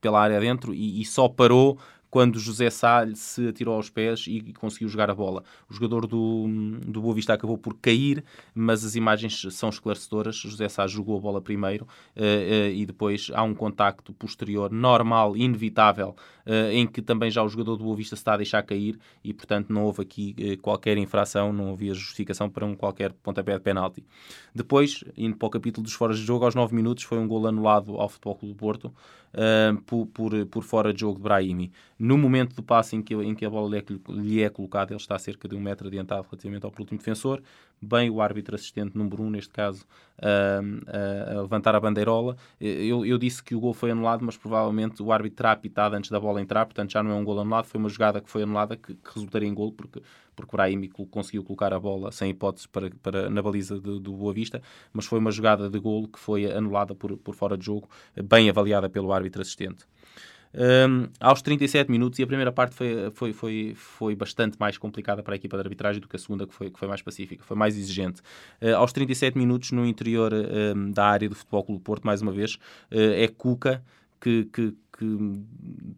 pela 0.00 0.20
área 0.20 0.40
dentro 0.40 0.74
e, 0.74 1.00
e 1.00 1.04
só 1.04 1.28
parou 1.28 1.78
quando 2.16 2.38
José 2.38 2.70
Sá 2.70 3.06
se 3.12 3.46
atirou 3.48 3.74
aos 3.74 3.90
pés 3.90 4.24
e 4.26 4.40
conseguiu 4.54 4.88
jogar 4.88 5.10
a 5.10 5.14
bola. 5.14 5.44
O 5.68 5.74
jogador 5.74 6.06
do, 6.06 6.46
do 6.86 7.02
Boa 7.02 7.14
Vista 7.14 7.34
acabou 7.34 7.58
por 7.58 7.74
cair, 7.74 8.24
mas 8.54 8.86
as 8.86 8.94
imagens 8.96 9.46
são 9.50 9.68
esclarecedoras. 9.68 10.34
José 10.36 10.66
Sá 10.66 10.86
jogou 10.86 11.18
a 11.18 11.20
bola 11.20 11.42
primeiro 11.42 11.84
uh, 11.84 12.18
uh, 12.18 12.70
e 12.72 12.86
depois 12.86 13.30
há 13.34 13.42
um 13.42 13.54
contacto 13.54 14.14
posterior 14.14 14.72
normal, 14.72 15.36
inevitável, 15.36 16.16
uh, 16.46 16.70
em 16.72 16.86
que 16.86 17.02
também 17.02 17.30
já 17.30 17.42
o 17.42 17.50
jogador 17.50 17.76
do 17.76 17.84
Boa 17.84 17.96
Vista 17.96 18.16
se 18.16 18.20
está 18.20 18.32
a 18.32 18.38
deixar 18.38 18.62
cair 18.62 18.98
e, 19.22 19.34
portanto, 19.34 19.70
não 19.70 19.84
houve 19.84 20.00
aqui 20.00 20.56
qualquer 20.62 20.96
infração, 20.96 21.52
não 21.52 21.72
havia 21.72 21.92
justificação 21.92 22.48
para 22.48 22.64
um 22.64 22.74
qualquer 22.74 23.12
pontapé 23.12 23.52
de 23.52 23.60
penalti. 23.60 24.02
Depois, 24.54 25.04
indo 25.18 25.36
para 25.36 25.48
o 25.48 25.50
capítulo 25.50 25.84
dos 25.84 25.92
foras 25.92 26.18
de 26.18 26.24
jogo, 26.24 26.46
aos 26.46 26.54
9 26.54 26.74
minutos 26.74 27.04
foi 27.04 27.18
um 27.18 27.28
gol 27.28 27.46
anulado 27.46 28.00
ao 28.00 28.08
Futebol 28.08 28.36
Clube 28.36 28.54
do 28.54 28.58
Porto 28.58 28.94
por, 29.84 30.06
por, 30.06 30.46
por 30.46 30.62
fora 30.62 30.94
de 30.94 31.00
jogo 31.00 31.16
de 31.16 31.22
Brahimi 31.22 31.70
no 32.06 32.16
momento 32.16 32.54
do 32.54 32.62
passe 32.62 32.94
em 32.94 33.02
que, 33.02 33.14
em 33.14 33.34
que 33.34 33.44
a 33.44 33.50
bola 33.50 33.68
lhe 33.68 33.78
é, 33.78 34.12
lhe 34.12 34.42
é 34.42 34.48
colocada, 34.48 34.92
ele 34.92 35.00
está 35.00 35.16
a 35.16 35.18
cerca 35.18 35.48
de 35.48 35.56
um 35.56 35.60
metro 35.60 35.88
adiantado 35.88 36.22
relativamente 36.22 36.64
ao 36.64 36.70
último 36.78 36.98
defensor. 36.98 37.42
Bem, 37.82 38.08
o 38.08 38.20
árbitro 38.20 38.54
assistente 38.54 38.96
número 38.96 39.24
1, 39.24 39.26
um, 39.26 39.30
neste 39.30 39.52
caso, 39.52 39.84
a, 40.18 41.34
a, 41.36 41.42
levantar 41.42 41.74
a 41.74 41.80
bandeirola. 41.80 42.36
Eu, 42.60 43.04
eu, 43.04 43.18
disse 43.18 43.42
que 43.42 43.56
o 43.56 43.60
gol 43.60 43.74
foi 43.74 43.90
anulado, 43.90 44.24
mas 44.24 44.36
provavelmente 44.36 45.02
o 45.02 45.10
árbitro 45.10 45.36
terá 45.36 45.52
apitado 45.52 45.96
antes 45.96 46.08
da 46.08 46.20
bola 46.20 46.40
entrar, 46.40 46.64
portanto 46.64 46.92
já 46.92 47.02
não 47.02 47.10
é 47.10 47.14
um 47.14 47.24
gol 47.24 47.40
anulado, 47.40 47.66
foi 47.66 47.80
uma 47.80 47.88
jogada 47.88 48.20
que 48.20 48.30
foi 48.30 48.44
anulada 48.44 48.76
que, 48.76 48.94
que 48.94 49.14
resultaria 49.14 49.48
em 49.48 49.52
gol, 49.52 49.72
porque, 49.72 50.00
porque 50.34 50.54
o 50.54 50.56
Brahimi 50.56 50.88
conseguiu 50.88 51.42
colocar 51.42 51.72
a 51.72 51.80
bola 51.80 52.12
sem 52.12 52.30
hipótese 52.30 52.68
para, 52.68 52.88
para, 53.02 53.28
na 53.28 53.42
baliza 53.42 53.80
do, 53.80 53.98
do 53.98 54.12
Boa 54.12 54.32
Vista, 54.32 54.62
mas 54.92 55.06
foi 55.06 55.18
uma 55.18 55.32
jogada 55.32 55.68
de 55.68 55.78
gol 55.80 56.06
que 56.06 56.20
foi 56.20 56.50
anulada 56.50 56.94
por, 56.94 57.16
por 57.18 57.34
fora 57.34 57.58
de 57.58 57.66
jogo, 57.66 57.90
bem 58.24 58.48
avaliada 58.48 58.88
pelo 58.88 59.12
árbitro 59.12 59.42
assistente. 59.42 59.84
Um, 60.56 61.08
aos 61.20 61.42
37 61.42 61.90
minutos, 61.90 62.18
e 62.18 62.22
a 62.22 62.26
primeira 62.26 62.50
parte 62.50 62.74
foi, 62.74 63.10
foi, 63.12 63.32
foi, 63.32 63.72
foi 63.76 64.16
bastante 64.16 64.56
mais 64.58 64.78
complicada 64.78 65.22
para 65.22 65.34
a 65.34 65.36
equipa 65.36 65.56
de 65.56 65.62
arbitragem 65.62 66.00
do 66.00 66.08
que 66.08 66.16
a 66.16 66.18
segunda, 66.18 66.46
que 66.46 66.54
foi, 66.54 66.70
que 66.70 66.78
foi 66.78 66.88
mais 66.88 67.02
pacífica, 67.02 67.44
foi 67.44 67.56
mais 67.56 67.76
exigente. 67.76 68.22
Uh, 68.62 68.76
aos 68.76 68.92
37 68.92 69.36
minutos, 69.36 69.70
no 69.72 69.84
interior 69.84 70.32
um, 70.32 70.90
da 70.90 71.06
área 71.06 71.28
do 71.28 71.34
Futebol 71.34 71.64
Clube 71.64 71.82
Porto, 71.82 72.04
mais 72.04 72.22
uma 72.22 72.32
vez, 72.32 72.54
uh, 72.54 72.58
é 72.90 73.28
Cuca 73.28 73.84
que, 74.20 74.44
que, 74.46 74.74
que 74.98 75.18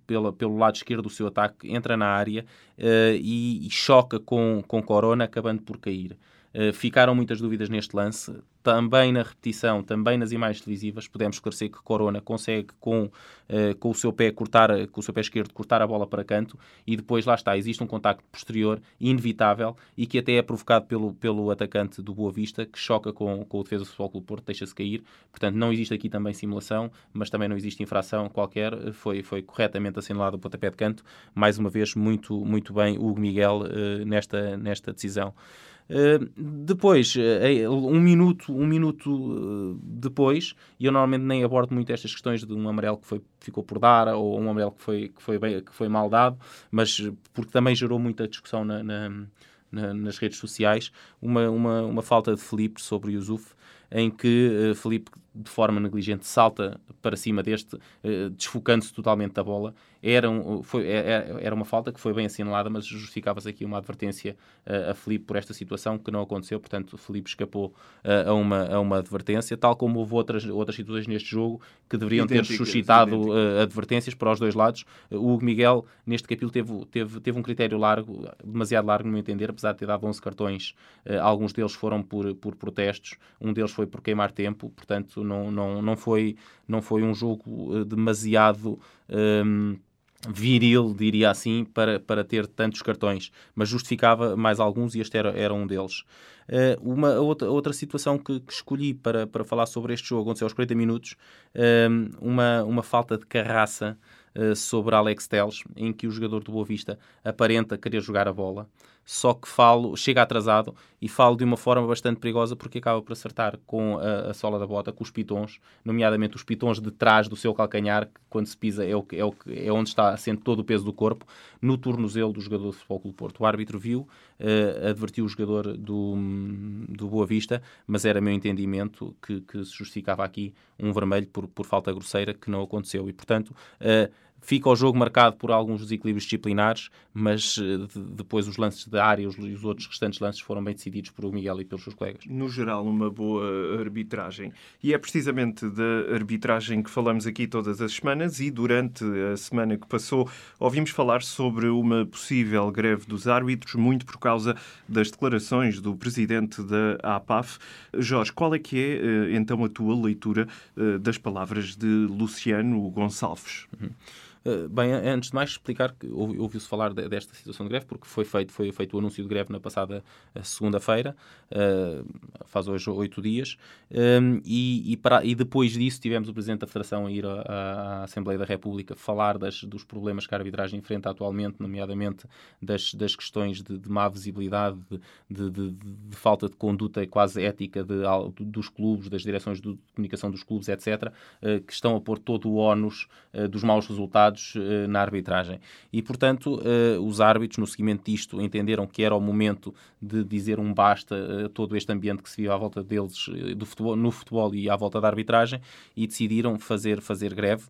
pela, 0.06 0.32
pelo 0.32 0.56
lado 0.56 0.74
esquerdo 0.74 1.02
do 1.02 1.10
seu 1.10 1.28
ataque 1.28 1.72
entra 1.72 1.96
na 1.96 2.06
área 2.06 2.44
uh, 2.78 3.16
e, 3.20 3.66
e, 3.66 3.70
choca 3.70 4.18
com, 4.18 4.62
com 4.66 4.82
Corona, 4.82 5.24
acabando 5.24 5.62
por 5.62 5.78
cair. 5.78 6.16
Uh, 6.54 6.72
ficaram 6.72 7.14
muitas 7.14 7.40
dúvidas 7.40 7.68
neste 7.68 7.94
lance. 7.94 8.34
Também 8.62 9.12
na 9.12 9.22
repetição, 9.22 9.82
também 9.82 10.18
nas 10.18 10.32
imagens 10.32 10.62
televisivas, 10.62 11.08
podemos 11.08 11.36
esclarecer 11.36 11.70
que 11.70 11.78
Corona 11.82 12.20
consegue 12.20 12.68
com, 12.78 13.04
uh, 13.04 13.74
com 13.78 13.90
o 13.90 13.94
seu 13.94 14.12
pé 14.12 14.30
cortar, 14.30 14.70
com 14.88 15.00
o 15.00 15.02
seu 15.02 15.14
pé 15.14 15.20
esquerdo 15.20 15.52
cortar 15.52 15.80
a 15.80 15.86
bola 15.86 16.06
para 16.06 16.24
canto 16.24 16.58
e 16.86 16.96
depois 16.96 17.24
lá 17.24 17.34
está, 17.34 17.56
existe 17.56 17.82
um 17.82 17.86
contacto 17.86 18.24
posterior 18.30 18.80
inevitável 19.00 19.76
e 19.96 20.06
que 20.06 20.18
até 20.18 20.32
é 20.34 20.42
provocado 20.42 20.86
pelo, 20.86 21.14
pelo 21.14 21.50
atacante 21.50 22.02
do 22.02 22.14
Boa 22.14 22.32
Vista 22.32 22.66
que 22.66 22.78
choca 22.78 23.12
com, 23.12 23.44
com 23.44 23.60
o 23.60 23.62
defesa 23.62 23.84
do 23.84 23.86
Futebol 23.86 24.10
Clube 24.10 24.26
Porto, 24.26 24.44
deixa-se 24.44 24.74
cair. 24.74 25.02
Portanto, 25.30 25.54
não 25.54 25.72
existe 25.72 25.94
aqui 25.94 26.08
também 26.08 26.34
simulação, 26.34 26.90
mas 27.12 27.30
também 27.30 27.48
não 27.48 27.56
existe 27.56 27.82
infração 27.82 28.28
qualquer. 28.28 28.92
Foi, 28.92 29.22
foi 29.22 29.42
corretamente 29.42 29.98
assinalado 29.98 30.36
o 30.36 30.38
pontapé 30.38 30.70
de 30.70 30.76
canto. 30.76 31.04
Mais 31.34 31.58
uma 31.58 31.70
vez, 31.70 31.94
muito, 31.94 32.44
muito 32.44 32.72
bem 32.72 32.98
Hugo 32.98 33.20
Miguel 33.20 33.62
uh, 33.62 34.04
nesta, 34.04 34.56
nesta 34.56 34.92
decisão. 34.92 35.34
Uh, 35.90 36.28
depois, 36.36 37.14
uh, 37.16 37.70
um 37.70 37.98
minuto, 38.00 38.52
um 38.52 38.66
minuto 38.66 39.78
depois, 39.82 40.54
e 40.78 40.84
eu 40.84 40.92
normalmente 40.92 41.22
nem 41.22 41.42
abordo 41.42 41.74
muito 41.74 41.90
estas 41.90 42.12
questões 42.12 42.44
de 42.44 42.52
um 42.52 42.68
amarelo 42.68 42.98
que 42.98 43.06
foi, 43.06 43.22
ficou 43.40 43.64
por 43.64 43.78
dar 43.78 44.08
ou 44.08 44.38
um 44.38 44.50
amarelo 44.50 44.72
que 44.72 44.82
foi, 44.82 45.08
que 45.08 45.22
foi, 45.22 45.38
bem, 45.38 45.62
que 45.62 45.74
foi 45.74 45.88
mal 45.88 46.10
dado, 46.10 46.38
mas 46.70 47.00
porque 47.32 47.50
também 47.50 47.74
gerou 47.74 47.98
muita 47.98 48.28
discussão 48.28 48.64
na, 48.64 48.82
na, 48.82 49.08
na, 49.72 49.94
nas 49.94 50.18
redes 50.18 50.38
sociais, 50.38 50.92
uma, 51.22 51.48
uma, 51.48 51.82
uma 51.82 52.02
falta 52.02 52.34
de 52.34 52.40
Felipe 52.40 52.82
sobre 52.82 53.12
Yusuf, 53.12 53.54
em 53.90 54.10
que 54.10 54.72
Felipe 54.76 55.10
de 55.34 55.48
forma 55.48 55.78
negligente 55.80 56.26
salta 56.26 56.80
para 57.00 57.16
cima 57.16 57.42
deste, 57.42 57.78
desfocando-se 58.34 58.92
totalmente 58.92 59.34
da 59.34 59.44
bola. 59.44 59.72
Era, 60.02 60.30
um, 60.30 60.62
foi, 60.62 60.86
é, 60.86 60.98
é, 60.98 61.36
era 61.40 61.54
uma 61.54 61.64
falta 61.64 61.92
que 61.92 61.98
foi 61.98 62.14
bem 62.14 62.26
assinalada, 62.26 62.70
mas 62.70 62.86
justificava-se 62.86 63.48
aqui 63.48 63.64
uma 63.64 63.78
advertência 63.78 64.36
uh, 64.64 64.90
a 64.90 64.94
Felipe 64.94 65.24
por 65.24 65.36
esta 65.36 65.52
situação 65.52 65.98
que 65.98 66.10
não 66.10 66.22
aconteceu, 66.22 66.60
portanto, 66.60 66.96
Felipe 66.96 67.28
escapou 67.28 67.74
uh, 68.04 68.30
a, 68.30 68.34
uma, 68.34 68.66
a 68.66 68.80
uma 68.80 68.98
advertência, 68.98 69.56
tal 69.56 69.74
como 69.74 69.98
houve 69.98 70.14
outras, 70.14 70.44
outras 70.44 70.76
situações 70.76 71.08
neste 71.08 71.28
jogo 71.28 71.60
que 71.88 71.96
deveriam 71.96 72.26
idênticas, 72.26 72.48
ter 72.48 72.56
suscitado 72.56 73.28
uh, 73.28 73.60
advertências 73.62 74.14
para 74.14 74.30
os 74.30 74.38
dois 74.38 74.54
lados. 74.54 74.84
o 75.10 75.32
Hugo 75.32 75.44
Miguel, 75.44 75.84
neste 76.06 76.28
capítulo, 76.28 76.52
teve, 76.52 76.86
teve, 76.86 77.20
teve 77.20 77.38
um 77.38 77.42
critério 77.42 77.76
largo, 77.76 78.28
demasiado 78.44 78.86
largo, 78.86 79.04
no 79.04 79.10
meu 79.10 79.20
entender, 79.20 79.50
apesar 79.50 79.72
de 79.72 79.78
ter 79.78 79.86
dado 79.86 80.06
11 80.06 80.22
cartões, 80.22 80.74
alguns 81.20 81.52
deles 81.52 81.72
foram 81.72 82.02
por, 82.02 82.34
por 82.36 82.54
protestos, 82.54 83.16
um 83.40 83.52
deles 83.52 83.72
foi 83.78 83.86
por 83.86 84.00
queimar 84.00 84.32
tempo, 84.32 84.70
portanto, 84.70 85.22
não, 85.22 85.52
não, 85.52 85.80
não, 85.80 85.96
foi, 85.96 86.34
não 86.66 86.82
foi 86.82 87.04
um 87.04 87.14
jogo 87.14 87.84
demasiado. 87.84 88.76
Um, 89.08 89.76
viril, 90.28 90.92
diria 90.98 91.30
assim, 91.30 91.64
para, 91.64 92.00
para 92.00 92.24
ter 92.24 92.44
tantos 92.48 92.82
cartões, 92.82 93.30
mas 93.54 93.68
justificava 93.68 94.36
mais 94.36 94.58
alguns 94.58 94.96
e 94.96 95.00
este 95.00 95.16
era, 95.16 95.30
era 95.30 95.54
um 95.54 95.64
deles. 95.64 96.00
Uh, 96.48 96.92
uma 96.92 97.20
outra, 97.20 97.48
outra 97.48 97.72
situação 97.72 98.18
que, 98.18 98.40
que, 98.40 98.52
escolhi 98.52 98.94
para, 98.94 99.28
para 99.28 99.44
falar 99.44 99.66
sobre 99.66 99.94
este 99.94 100.08
jogo 100.08 100.22
aconteceu 100.22 100.46
aos 100.46 100.52
40 100.54 100.74
minutos, 100.74 101.14
uh, 101.54 102.16
uma, 102.20 102.64
uma 102.64 102.82
falta 102.82 103.16
de 103.16 103.26
carraça 103.26 103.96
sobre 104.56 104.94
Alex 104.94 105.26
Teles, 105.26 105.62
em 105.76 105.92
que 105.92 106.06
o 106.06 106.10
jogador 106.10 106.42
do 106.42 106.52
Boa 106.52 106.64
Vista 106.64 106.98
aparenta 107.24 107.76
querer 107.78 108.00
jogar 108.00 108.28
a 108.28 108.32
bola 108.32 108.68
só 109.08 109.32
que 109.32 109.48
falo, 109.48 109.96
chega 109.96 110.20
atrasado 110.20 110.76
e 111.00 111.08
falo 111.08 111.34
de 111.34 111.42
uma 111.42 111.56
forma 111.56 111.86
bastante 111.86 112.20
perigosa 112.20 112.54
porque 112.54 112.76
acaba 112.76 113.00
por 113.00 113.12
acertar 113.12 113.58
com 113.66 113.96
a, 113.96 114.32
a 114.32 114.34
sola 114.34 114.58
da 114.58 114.66
bota, 114.66 114.92
com 114.92 115.02
os 115.02 115.10
pitons, 115.10 115.60
nomeadamente 115.82 116.36
os 116.36 116.44
pitons 116.44 116.78
de 116.78 116.90
trás 116.90 117.26
do 117.26 117.34
seu 117.34 117.54
calcanhar, 117.54 118.04
que 118.04 118.20
quando 118.28 118.46
se 118.48 118.54
pisa 118.54 118.84
é, 118.84 118.94
o, 118.94 119.06
é, 119.12 119.24
o, 119.24 119.34
é 119.46 119.72
onde 119.72 119.88
está 119.88 120.10
assente 120.10 120.42
todo 120.42 120.58
o 120.58 120.64
peso 120.64 120.84
do 120.84 120.92
corpo, 120.92 121.26
no 121.62 121.78
tornozelo 121.78 122.34
do 122.34 122.40
jogador 122.42 122.66
do 122.66 122.72
Futebol 122.72 123.00
Clube 123.00 123.16
Porto. 123.16 123.40
O 123.40 123.46
árbitro 123.46 123.78
viu, 123.78 124.00
uh, 124.00 124.88
advertiu 124.90 125.24
o 125.24 125.28
jogador 125.28 125.74
do, 125.74 126.14
do 126.90 127.08
Boa 127.08 127.24
Vista, 127.24 127.62
mas 127.86 128.04
era 128.04 128.20
meu 128.20 128.34
entendimento 128.34 129.16
que, 129.26 129.40
que 129.40 129.64
se 129.64 129.72
justificava 129.72 130.22
aqui 130.22 130.52
um 130.78 130.92
vermelho 130.92 131.26
por, 131.28 131.48
por 131.48 131.64
falta 131.64 131.90
grosseira 131.90 132.34
que 132.34 132.50
não 132.50 132.62
aconteceu. 132.62 133.08
E, 133.08 133.12
portanto, 133.14 133.56
uh, 133.80 134.12
Fica 134.40 134.68
o 134.68 134.76
jogo 134.76 134.98
marcado 134.98 135.36
por 135.36 135.50
alguns 135.50 135.82
desequilíbrios 135.82 136.24
disciplinares, 136.24 136.90
mas 137.12 137.58
eh, 137.58 137.86
de, 137.92 138.00
depois 138.14 138.46
os 138.48 138.56
lances 138.56 138.86
da 138.86 139.04
área 139.04 139.22
e 139.22 139.26
os, 139.26 139.38
os, 139.38 139.64
outros 139.64 139.86
restantes 139.86 140.20
lances 140.20 140.40
foram 140.40 140.62
bem 140.62 140.74
decididos 140.74 141.10
por 141.10 141.24
o 141.24 141.32
Miguel 141.32 141.60
e 141.60 141.64
pelos 141.64 141.84
seus 141.84 141.94
colegas. 141.94 142.24
No 142.26 142.48
geral, 142.48 142.86
uma 142.86 143.10
boa 143.10 143.78
arbitragem. 143.80 144.52
E 144.82 144.94
é 144.94 144.98
precisamente 144.98 145.68
da 145.68 146.14
arbitragem 146.14 146.82
que 146.82 146.90
falamos 146.90 147.26
aqui 147.26 147.46
todas 147.46 147.80
as 147.80 147.92
semanas 147.92 148.40
e 148.40 148.50
durante 148.50 149.04
a 149.32 149.36
semana 149.36 149.76
que 149.76 149.86
passou 149.86 150.28
ouvimos 150.58 150.90
falar 150.90 151.22
sobre 151.22 151.68
uma 151.68 152.06
possível 152.06 152.70
greve 152.70 153.06
dos 153.06 153.26
árbitros, 153.26 153.74
muito 153.74 154.06
por 154.06 154.18
causa 154.18 154.56
das 154.88 155.10
declarações 155.10 155.80
do 155.80 155.96
presidente 155.96 156.62
da 156.62 157.16
APAF. 157.16 157.58
Jorge, 157.96 158.32
qual 158.32 158.54
é 158.54 158.58
que 158.58 158.78
é 158.78 158.96
eh, 158.96 159.36
então 159.36 159.64
a 159.64 159.68
tua 159.68 159.94
leitura 160.00 160.46
eh, 160.76 160.98
das 160.98 161.18
palavras 161.18 161.76
de 161.76 161.86
Luciano 161.86 162.88
Gonçalves? 162.90 163.66
Uhum. 163.80 163.90
Eh, 164.48 164.68
bem, 164.68 164.92
antes 164.92 165.28
de 165.28 165.34
mais 165.34 165.50
explicar 165.50 165.92
que 165.92 166.06
ouviu-se 166.06 166.66
falar 166.66 166.94
desta 166.94 167.34
situação 167.34 167.66
de 167.66 167.70
greve, 167.70 167.84
porque 167.84 168.06
foi 168.06 168.24
feito, 168.24 168.50
foi 168.50 168.72
feito 168.72 168.94
o 168.94 168.98
anúncio 168.98 169.22
de 169.22 169.28
greve 169.28 169.52
na 169.52 169.60
passada 169.60 170.02
eh, 170.34 170.42
segunda-feira, 170.42 171.14
uh, 171.52 172.06
faz 172.46 172.66
hoje 172.66 172.88
oito 172.88 173.20
dias, 173.20 173.58
e, 174.44 174.92
e, 174.92 174.96
para, 174.96 175.24
e, 175.24 175.34
depois 175.34 175.72
disso 175.72 176.00
tivemos 176.00 176.28
o 176.28 176.32
Presidente 176.32 176.60
da 176.60 176.66
Federação 176.66 177.06
a 177.06 177.10
ir 177.10 177.26
à, 177.26 177.42
à 177.42 178.04
Assembleia 178.04 178.38
da 178.38 178.44
República 178.44 178.94
falar 178.94 179.36
das, 179.38 179.62
dos 179.64 179.84
problemas 179.84 180.26
que 180.26 180.34
a 180.34 180.38
arbitragem 180.38 180.78
enfrenta 180.78 181.10
atualmente, 181.10 181.56
nomeadamente 181.58 182.26
das, 182.62 182.94
das 182.94 183.14
questões 183.14 183.62
de, 183.62 183.78
de 183.78 183.90
má 183.90 184.08
visibilidade, 184.08 184.78
de, 185.28 185.50
de, 185.50 185.70
de, 185.72 186.16
falta 186.16 186.48
de 186.48 186.56
conduta 186.56 187.06
quase 187.06 187.42
ética 187.42 187.84
dos 188.38 188.68
clubes, 188.68 189.08
das 189.08 189.22
direções 189.22 189.60
de 189.60 189.76
comunicação 189.94 190.30
dos 190.30 190.42
clubes, 190.42 190.68
etc., 190.68 191.12
que 191.66 191.72
estão 191.72 191.96
a 191.96 192.00
pôr 192.00 192.18
todo 192.18 192.48
o 192.48 192.56
ónus 192.56 193.08
dos 193.50 193.62
maus 193.62 193.86
resultados 193.86 194.37
uh, 194.54 194.88
na 194.88 195.00
arbitragem. 195.00 195.60
E, 195.92 196.02
portanto, 196.02 196.60
uh, 196.60 197.00
os 197.04 197.20
árbitros, 197.20 197.58
no 197.58 197.66
seguimento 197.66 198.10
disto, 198.10 198.40
entenderam 198.40 198.86
que 198.86 199.02
era 199.02 199.14
o 199.14 199.20
momento 199.20 199.74
de 200.00 200.24
dizer 200.24 200.58
um 200.58 200.72
basta 200.72 201.46
a 201.46 201.48
todo 201.48 201.76
este 201.76 201.92
ambiente 201.92 202.22
que 202.22 202.30
se 202.30 202.42
viu 202.42 202.52
à 202.52 202.56
volta 202.56 202.82
deles 202.82 203.28
do 203.56 203.66
futebol, 203.66 203.96
no 203.96 204.10
futebol 204.10 204.54
e 204.54 204.68
à 204.68 204.76
volta 204.76 205.00
da 205.00 205.08
arbitragem 205.08 205.60
e 205.96 206.06
decidiram 206.06 206.58
fazer, 206.58 207.00
fazer 207.00 207.34
greve 207.34 207.64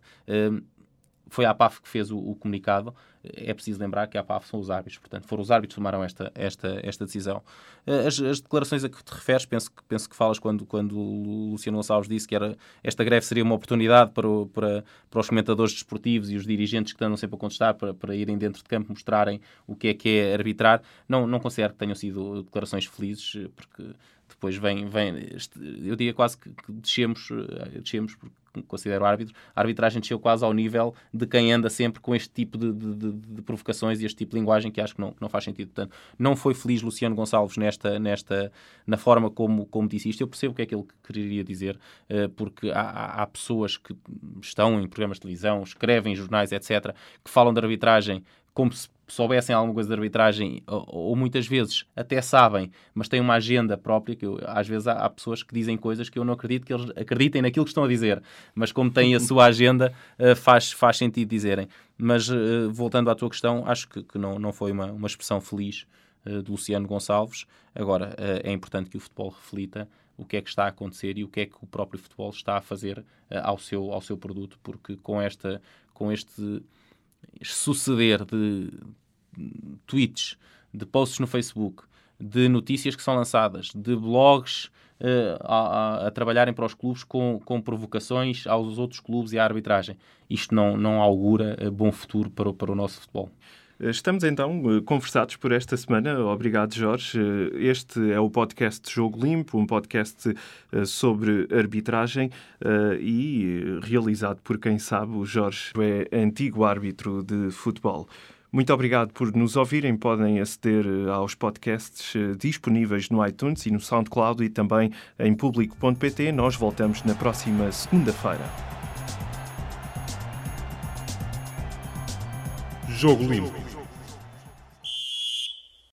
foi 1.29 1.45
a 1.45 1.51
APAF 1.51 1.81
que 1.81 1.87
fez 1.87 2.11
o, 2.11 2.17
o, 2.17 2.35
comunicado. 2.35 2.93
É 3.23 3.53
preciso 3.53 3.79
lembrar 3.79 4.07
que 4.07 4.17
a 4.17 4.21
APAF 4.21 4.47
são 4.47 4.59
os 4.59 4.69
árbitros, 4.69 4.97
portanto, 4.97 5.27
foram 5.27 5.43
os 5.43 5.51
árbitros 5.51 5.75
que 5.75 5.79
tomaram 5.79 6.03
esta, 6.03 6.31
esta, 6.33 6.79
esta 6.83 7.05
decisão. 7.05 7.43
Eh, 7.85 8.07
as, 8.07 8.19
as, 8.19 8.39
declarações 8.41 8.83
a 8.83 8.89
que 8.89 9.03
te 9.03 9.13
referes, 9.13 9.45
penso, 9.45 9.71
penso 9.87 10.09
que 10.09 10.15
falas 10.15 10.39
quando, 10.39 10.65
quando 10.65 10.97
o 10.97 11.51
Luciano 11.51 11.77
Gonçalves 11.77 12.09
disse 12.09 12.27
que 12.27 12.35
era, 12.35 12.57
esta 12.83 13.03
greve 13.03 13.25
seria 13.25 13.43
uma 13.43 13.55
oportunidade 13.55 14.11
para, 14.11 14.27
o, 14.27 14.47
para, 14.47 14.83
para 15.09 15.19
os 15.19 15.29
comentadores 15.29 15.73
desportivos 15.73 16.29
e 16.29 16.35
os 16.35 16.45
dirigentes 16.45 16.93
que 16.93 16.97
estão 16.97 17.15
sempre 17.17 17.35
a 17.35 17.39
contestar 17.39 17.75
para, 17.75 17.93
para 17.93 18.15
irem 18.15 18.37
dentro 18.37 18.63
de 18.63 18.69
campo 18.69 18.91
mostrarem 18.91 19.41
o 19.67 19.75
que 19.75 19.89
é 19.89 19.93
que 19.93 20.09
é 20.09 20.33
arbitrar. 20.33 20.81
Não, 21.07 21.27
não 21.27 21.39
considero 21.39 21.73
que 21.73 21.79
tenham 21.79 21.95
sido 21.95 22.43
declarações 22.43 22.85
felizes, 22.85 23.47
porque 23.55 23.93
depois 24.29 24.55
vem, 24.55 24.87
vem 24.87 25.29
eu 25.83 25.95
diria 25.95 26.13
quase 26.13 26.37
que, 26.37 26.49
que 26.49 26.71
descemos, 26.71 27.29
eh, 27.31 27.79
descemos 27.79 28.15
porque 28.15 28.35
considero 28.67 29.05
árbitro, 29.05 29.33
a 29.55 29.61
arbitragem 29.61 29.99
desceu 29.99 30.19
quase 30.19 30.43
ao 30.43 30.53
nível 30.53 30.93
de 31.13 31.25
quem 31.25 31.51
anda 31.51 31.69
sempre 31.69 32.01
com 32.01 32.15
este 32.15 32.29
tipo 32.29 32.57
de, 32.57 32.71
de, 32.73 33.11
de 33.11 33.41
provocações 33.41 34.01
e 34.01 34.05
este 34.05 34.17
tipo 34.17 34.31
de 34.31 34.39
linguagem 34.39 34.71
que 34.71 34.81
acho 34.81 34.95
que 34.95 35.01
não, 35.01 35.11
que 35.11 35.21
não 35.21 35.29
faz 35.29 35.43
sentido. 35.43 35.67
Portanto, 35.67 35.95
não 36.17 36.35
foi 36.35 36.53
feliz 36.53 36.81
Luciano 36.81 37.15
Gonçalves 37.15 37.57
nesta, 37.57 37.99
nesta, 37.99 38.51
na 38.85 38.97
forma 38.97 39.29
como, 39.29 39.65
como 39.65 39.87
disse 39.87 40.09
isto. 40.09 40.21
Eu 40.21 40.27
percebo 40.27 40.53
o 40.53 40.55
que 40.55 40.61
é 40.61 40.65
que 40.65 40.75
ele 40.75 40.85
quereria 41.03 41.43
dizer, 41.43 41.79
eh, 42.07 42.27
porque 42.27 42.71
há, 42.71 43.21
há 43.21 43.27
pessoas 43.27 43.77
que 43.77 43.95
estão 44.41 44.79
em 44.81 44.87
programas 44.87 45.17
de 45.17 45.21
televisão, 45.21 45.63
escrevem 45.63 46.13
em 46.13 46.15
jornais, 46.15 46.51
etc., 46.51 46.93
que 47.23 47.29
falam 47.29 47.53
de 47.53 47.59
arbitragem 47.59 48.23
como 48.59 48.73
se 48.73 48.89
soubessem 49.07 49.55
alguma 49.55 49.73
coisa 49.73 49.87
de 49.87 49.95
arbitragem, 49.95 50.61
ou, 50.67 50.85
ou, 50.89 51.15
muitas 51.15 51.47
vezes 51.47 51.85
até 51.95 52.21
sabem, 52.21 52.69
mas 52.93 53.07
têm 53.07 53.21
uma 53.21 53.35
agenda 53.35 53.77
própria, 53.77 54.17
que 54.17 54.25
eu, 54.25 54.37
às 54.43 54.67
vezes 54.67 54.85
há, 54.85 54.95
há, 55.05 55.09
pessoas 55.09 55.41
que 55.41 55.53
dizem 55.53 55.77
coisas 55.77 56.09
que 56.09 56.19
eu 56.19 56.25
não 56.25 56.33
acredito 56.33 56.65
que 56.65 56.73
eles 56.73 56.89
acreditem 56.89 57.41
naquilo 57.41 57.63
que 57.63 57.71
estão 57.71 57.85
a 57.85 57.87
dizer, 57.87 58.21
mas 58.53 58.73
como 58.73 58.91
têm 58.91 59.15
a 59.15 59.19
sua 59.21 59.45
agenda, 59.45 59.93
uh, 60.19 60.35
faz, 60.43 60.73
faz 60.73 60.97
sentido 60.97 61.29
dizerem. 61.29 61.69
Mas 61.97 62.29
uh, 62.29 62.69
voltando 62.69 63.09
à 63.09 63.15
tua 63.15 63.29
questão, 63.29 63.63
acho 63.65 63.87
que, 63.87 64.03
que 64.03 64.17
não, 64.17 64.37
não 64.37 64.51
foi 64.51 64.73
uma, 64.73 64.91
uma 64.91 65.07
expressão 65.07 65.39
feliz 65.39 65.87
uh, 66.25 66.43
de 66.43 66.51
Luciano 66.51 66.85
Gonçalves. 66.85 67.45
Agora, 67.73 68.13
é 68.43 68.51
importante 68.51 68.89
que 68.89 68.97
o 68.97 68.99
futebol 68.99 69.29
reflita 69.29 69.87
o 70.17 70.25
que 70.25 70.35
é 70.35 70.41
que 70.41 70.49
está 70.49 70.65
a 70.65 70.67
acontecer 70.67 71.17
e 71.17 71.23
o 71.23 71.29
que 71.29 71.39
é 71.39 71.45
que 71.45 71.55
o 71.61 71.65
próprio 71.65 71.97
futebol 71.97 72.29
está 72.29 72.57
a 72.57 72.61
fazer 72.61 73.05
ao, 73.29 73.57
seu, 73.57 73.93
ao 73.93 74.01
seu 74.01 74.17
produto, 74.17 74.59
porque 74.61 74.97
com, 74.97 75.21
esta, 75.21 75.61
com 75.93 76.11
este 76.11 76.61
suceder 77.41 78.25
de 78.25 78.69
tweets, 79.85 80.37
de 80.73 80.85
posts 80.85 81.19
no 81.19 81.27
Facebook, 81.27 81.83
de 82.19 82.49
notícias 82.49 82.95
que 82.95 83.03
são 83.03 83.15
lançadas, 83.15 83.71
de 83.73 83.95
blogs 83.95 84.65
uh, 84.99 85.37
a, 85.41 85.55
a, 85.55 86.07
a, 86.07 86.11
trabalharem 86.11 86.53
para 86.53 86.65
os 86.65 86.73
clubes 86.73 87.03
com, 87.03 87.39
com 87.43 87.61
provocações 87.61 88.45
aos 88.45 88.77
outros 88.77 88.99
clubes 88.99 89.31
e 89.31 89.39
à 89.39 89.43
arbitragem. 89.43 89.97
Isto 90.29 90.53
não, 90.53 90.75
não 90.75 91.01
augura 91.01 91.57
bom 91.71 91.91
futuro 91.91 92.29
para 92.29 92.49
o, 92.49 92.53
para 92.53 92.71
o 92.71 92.75
nosso 92.75 92.99
futebol. 93.01 93.31
Estamos 93.81 94.25
então 94.25 94.61
conversados 94.83 95.37
por 95.37 95.53
esta 95.53 95.77
semana. 95.77 96.19
Obrigado, 96.19 96.75
Jorge. 96.75 97.17
Este 97.53 98.11
é 98.11 98.19
o 98.19 98.29
podcast 98.29 98.93
Jogo 98.93 99.23
Limpo, 99.23 99.57
um 99.57 99.65
podcast 99.65 100.35
sobre 100.85 101.47
arbitragem 101.49 102.29
e 102.99 103.79
realizado 103.81 104.41
por 104.43 104.57
quem 104.57 104.77
sabe. 104.77 105.15
O 105.15 105.25
Jorge 105.25 105.71
é 106.11 106.21
antigo 106.21 106.65
árbitro 106.65 107.23
de 107.23 107.51
futebol. 107.51 108.09
Muito 108.51 108.73
obrigado 108.73 109.13
por 109.13 109.33
nos 109.33 109.55
ouvirem. 109.55 109.95
Podem 109.95 110.41
aceder 110.41 110.85
aos 111.07 111.33
podcasts 111.33 112.13
disponíveis 112.37 113.09
no 113.09 113.25
iTunes 113.25 113.65
e 113.65 113.71
no 113.71 113.79
SoundCloud 113.79 114.43
e 114.43 114.49
também 114.49 114.91
em 115.17 115.33
público.pt. 115.33 116.33
Nós 116.33 116.57
voltamos 116.57 117.01
na 117.03 117.15
próxima 117.15 117.71
segunda-feira. 117.71 118.43
Jogo 122.89 123.23
Limpo 123.23 123.68